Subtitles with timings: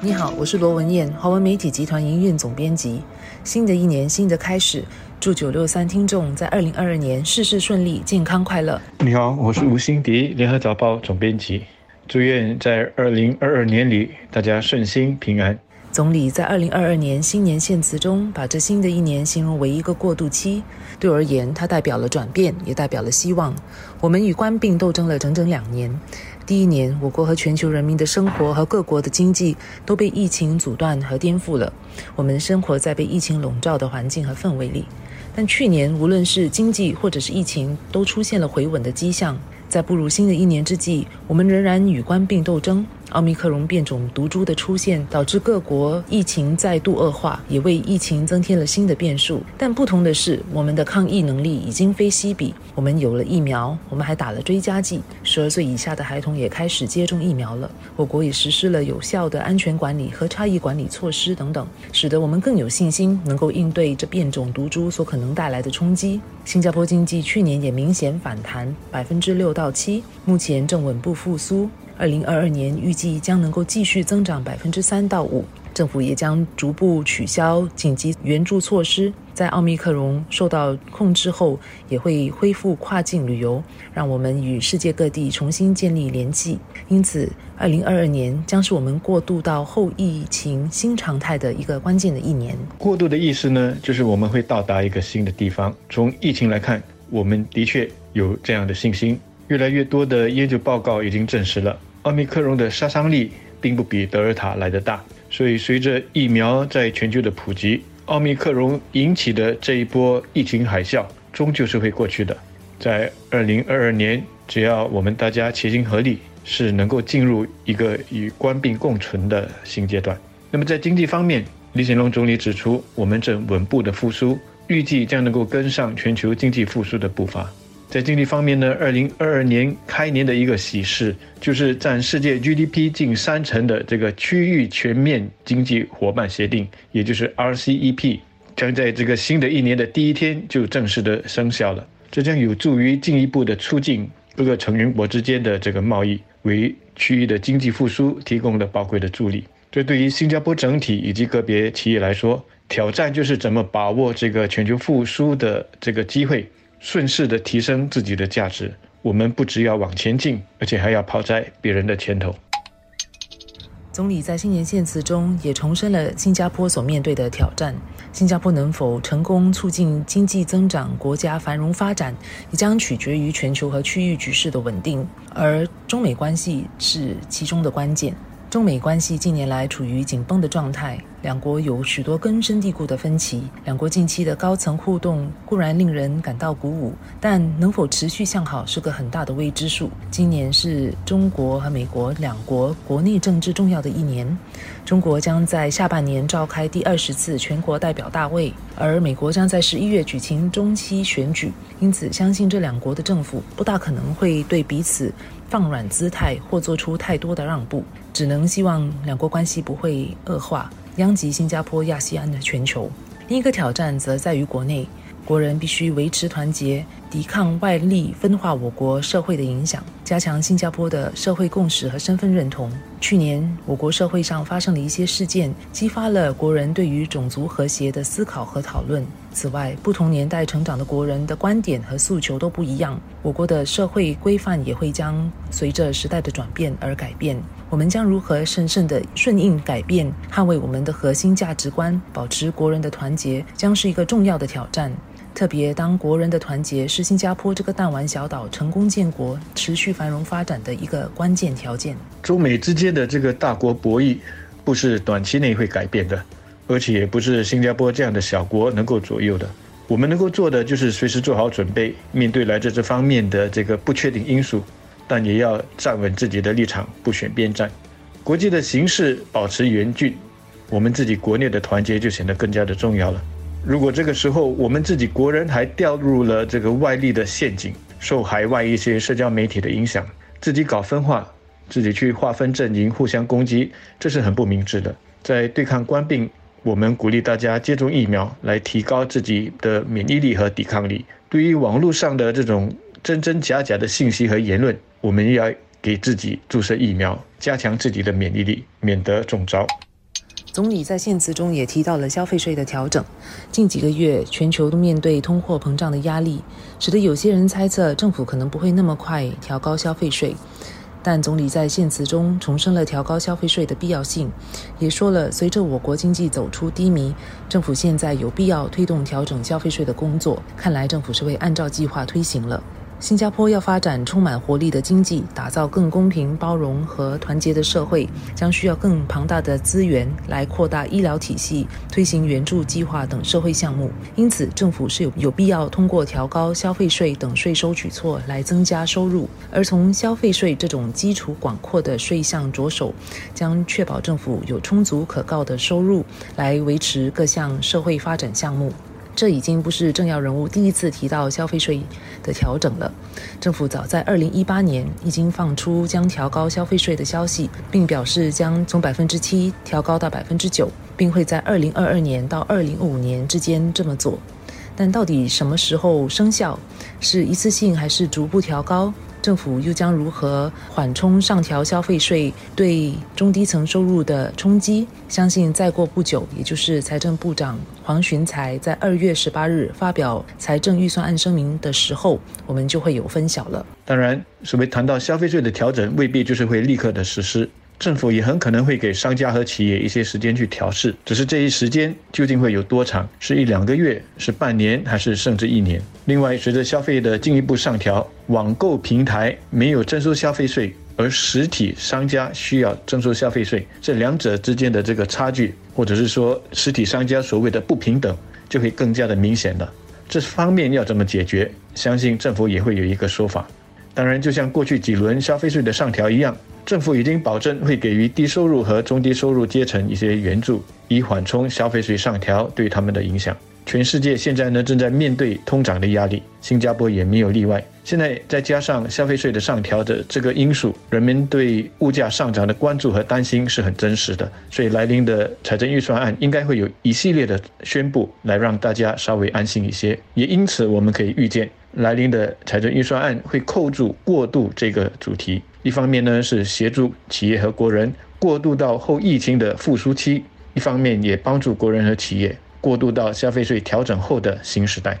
[0.00, 3.02] 你好，我是罗文艳，华文媒体集团营运总编辑。
[3.42, 4.84] 新的一年，新的开始，
[5.18, 8.80] 祝九六三听众在二零二二年事事顺利、健康快乐。
[9.00, 11.64] 你好，我是吴欣迪，联合早报总编辑。
[12.06, 15.58] 祝愿在二零二二年里，大家顺心平安。
[15.90, 20.62] 总理在二零二二年新年献词中，把这新的一年形容为一个过渡期。
[21.00, 23.52] 对我而言，它代表了转变，也代表了希望。
[24.00, 25.92] 我们与官病斗争了整整两年。
[26.48, 31.70] 第一年，我国和全球人民的生活和各国的经济都被疫情阻断和颠覆了。
[32.16, 34.86] 我们生活在被疫情笼罩的环境和氛围里。
[35.36, 39.38] 但去年，无论是经济或者是疫情，都出现了回稳的迹象。
[39.68, 42.86] 在步入新的一年之际，我们仍然与官病斗争。
[43.10, 49.42] 奥密克戎变种毒株的出现，导致各国疫情再度恶化，也为疫情增添了新的变数。
[49.56, 52.54] 但不同的是，我们的抗疫能力已经非昔比。
[52.74, 57.70] 我们有了疫苗，我们还打了追加剂，十二岁以下的孩童也开始接种疫苗了。
[57.96, 66.20] 我国也实施了有效的安全管理和差异管理措施等等，使得我们更有信心能够应对这变种毒株所可能带来的冲击。
[66.44, 71.68] 新加坡经济去年也明显反弹百分之六到七，目前正稳步复苏。
[71.98, 75.44] 二零二二年预计将能够继续增长百分之三到五，
[75.74, 83.60] 政府也将逐步取消紧急援助措施，在奥密克戎受到控制后，也会恢复跨境旅游，
[83.92, 86.56] 让我们与世界各地重新建立联系。
[86.86, 92.56] 因此，二零二二年将是我们过渡到后疫情新常态的一个关键的一年。
[92.78, 95.74] 过渡的意思呢，就是我们会到达一个新的地方。
[95.90, 99.18] 从疫情来看，我们的确有这样的信心。
[99.48, 101.76] 越来越多的研究报告已经证实了。
[102.08, 111.04] 奥密克戎的杀伤力并不比德尔塔来得大，所以随着疫苗在全球的普及，奥密克戎引起的这一波疫情海啸
[111.34, 112.34] 终究是会过去的。
[112.78, 120.18] 在二零二二年，只要我们大家齐心合力，是能够进入一个与官病共存的新阶段。
[120.50, 121.44] 那么在经济方面，
[121.74, 124.38] 李显龙总理指出，我们正稳步的复苏，
[124.68, 127.50] 预计将能够跟上全球经济复苏的步伐。
[127.90, 138.18] 在经济方面呢，二零二二年开年的一个喜事，就是占世界 GDP 近三成的这个区域全面经济伙伴协定，也就是 RCEP，
[138.54, 141.86] 将在这个新的一年的第一天就正式的生效了。
[142.10, 144.06] 这将有助于进一步的促进
[144.36, 149.44] 各个成员国之间的这个贸易，为区域的经济复苏提供了宝贵的助力。
[149.72, 156.46] 这对于新加坡整体以及个别企业来说，挑战就是怎么把握这个全球复苏的这个机会。
[156.78, 162.34] 顺势的提升自己的价值，我们不只要往前进，而且还要跑在别人的前头。
[163.90, 167.74] 总理在新年献词中也重申了新加坡所面对的挑战。
[168.12, 172.14] 新加坡能否成功促进经济增长、国家繁荣发展，
[172.52, 178.14] 也将取决于全球和区域局势的稳定，而中美关系是其中的关键。
[178.48, 180.96] 中美关系近年来处于紧绷的状态，
[181.28, 183.42] 两国有许多根深蒂固的分歧。
[183.66, 189.90] 两国近期的高层互动固然令人感到鼓舞，但能否持续向好是个很大的未知数。
[190.10, 194.26] 今年是中国和美国两国国内政治重要的一年，
[194.86, 201.52] 中国将在下半年召开第二十次全国代表大会，而美国将在十一月举行中期选举。
[201.78, 205.12] 因此，相信这两国的政府不大可能会对彼此。
[205.50, 212.90] 放软姿态或做出太多的让步，只能希望两国关系不会恶化，殃及新加坡、亚细安的全球。
[213.28, 214.86] 另一个挑战则在于国内，
[215.24, 222.72] 国人必须维持团结，抵抗外力分化我国社会的影响，加强新加坡的社会共识和身份认同。
[223.00, 229.06] 去年，我国社会上发生了一些事件，激发了国人对于种族和谐的思考和讨论。
[229.30, 237.40] 此外，不同年代成长的国人的观点和诉求都不一样，我国的社会规范也会将随着时代的转变而改变。
[237.70, 244.90] 我们将如何深深地顺应改变，捍卫我们的核心价值观，保持国人的团结，将是一个重要的挑战。
[245.34, 251.94] 特别当国人的团结是新加坡这个弹丸小岛成功建国、持续繁荣发展的一个关键条件。
[252.22, 254.16] 中美之间的这个大国博弈，
[254.64, 256.20] 不是短期内会改变的。
[256.66, 259.48] 而且也不是新加坡这样的小国能够左右的。
[259.86, 264.62] 我们能够做的就是随时做好准备，面对来自这方面的这个不确定因素，
[265.08, 267.68] 但也要站稳自己的立场，不选边站。
[268.22, 270.14] 国际的形势保持严峻，
[270.68, 273.20] 我们自己国内的团结就显得更加的重要了。
[273.64, 280.06] 如果这个时候我们自己国人还掉入了这个外力的陷阱，受海外一些社交媒体的影响，
[280.40, 281.26] 自己搞分化，
[281.70, 284.94] 自己去划分阵营，互相攻击，这是很不明智的。
[285.22, 286.28] 在对抗官病。
[286.64, 291.04] 我们鼓励大家接种疫苗，来提高自己的免疫力和抵抗力。
[291.30, 292.70] 对于网络上的这种
[293.02, 295.50] 真真假假的信息和言论，我们要
[295.80, 299.66] 给自己注射疫苗，加强自己的免疫力，免得中招。
[300.50, 303.04] 总理在献辞中也提到了消费税的调整。
[303.52, 306.42] 近几个月，全球都面对通货膨胀的压力，
[306.80, 310.34] 使得有些人猜测政府可能不会那么快调高消费税。
[311.00, 314.30] 但总理在献辞中重申了调高消费税的必要性，
[314.80, 317.14] 也说了随着我国经济走出低迷，
[317.48, 320.42] 政府现在有必要推动调整消费税的工作。
[320.56, 322.60] 看来政府是会按照计划推行了。
[323.00, 333.88] 新加坡要发展充满活力的经济，打造更公平、包容和团结的社会，将需要更庞大的资源来扩大医疗体系、推行援助计划等社会项目。
[334.16, 339.28] 因此，政府是有有必要通过调高消费税等税收举措来增加收入。
[339.52, 342.92] 而从消费税这种基础广阔的税项着手，
[343.32, 346.04] 将确保政府有充足可靠的收入
[346.34, 348.72] 来维持各项社会发展项目。
[349.18, 351.82] 这已经不是政要人物第一次提到消费税
[352.22, 352.88] 的调整了。
[353.40, 364.16] 政府早在二零一八年已经放出将调高消费税的消息，并表示将从百分之七调高到百分之九，并会在二零二二年到二零五年之间这么做。
[364.76, 366.56] 但到底什么时候生效？
[367.00, 368.94] 是一次性还是逐步调高？
[369.20, 374.86] 政府又将如何缓冲上调消费税对中低层收入的冲击？
[375.08, 383.64] 相信再过不久，也就是财政部长黄循才在二月十八日发表财政预算案声明的时候，我们就会有分晓了。
[383.84, 387.48] 当然，所谓谈到消费税的调整，未必就是会立刻的实施。
[387.78, 393.08] 政府也很可能会给商家和企业一些时间去调试，只是这一时间究竟会有多长？
[393.20, 395.80] 是一两个月，是半年，还是甚至一年？
[396.06, 408.16] 另外，随着消费的进一步上调，网购平台没有征收消费税，而实体商家需要征收消费税，这两者之间的这个差距，或者是说实体商家所谓的不平等，
[408.48, 409.72] 就会更加的明显了。
[410.08, 411.48] 这方面要怎么解决？
[411.74, 413.46] 相信政府也会有一个说法。
[413.98, 416.36] 当然，就像过去几轮消费税的上调一样。
[416.64, 423.36] 政府已经保证会给予低收入和中低收入阶层一些援助，以缓冲消费税上调对他们的影响。
[423.66, 427.62] 全世界现在呢正在面对通胀的压力，新加坡也没有例外。
[427.82, 434.30] 现在再加上消费税的上调的这个因素，人们对物价上涨的关注和担心是很真实的。
[434.48, 439.98] 所以来临的财政预算案应该会有一系列的宣布，来让大家稍微安心一些。
[440.14, 445.42] 也因此，我们可以预见来临的财政预算案会扣住过渡这个主题。
[445.62, 454.98] 一方面呢是协助企业和国人过渡到后疫情的复苏期，一方面也帮助国人和企业过渡到消费税调整后的新时代。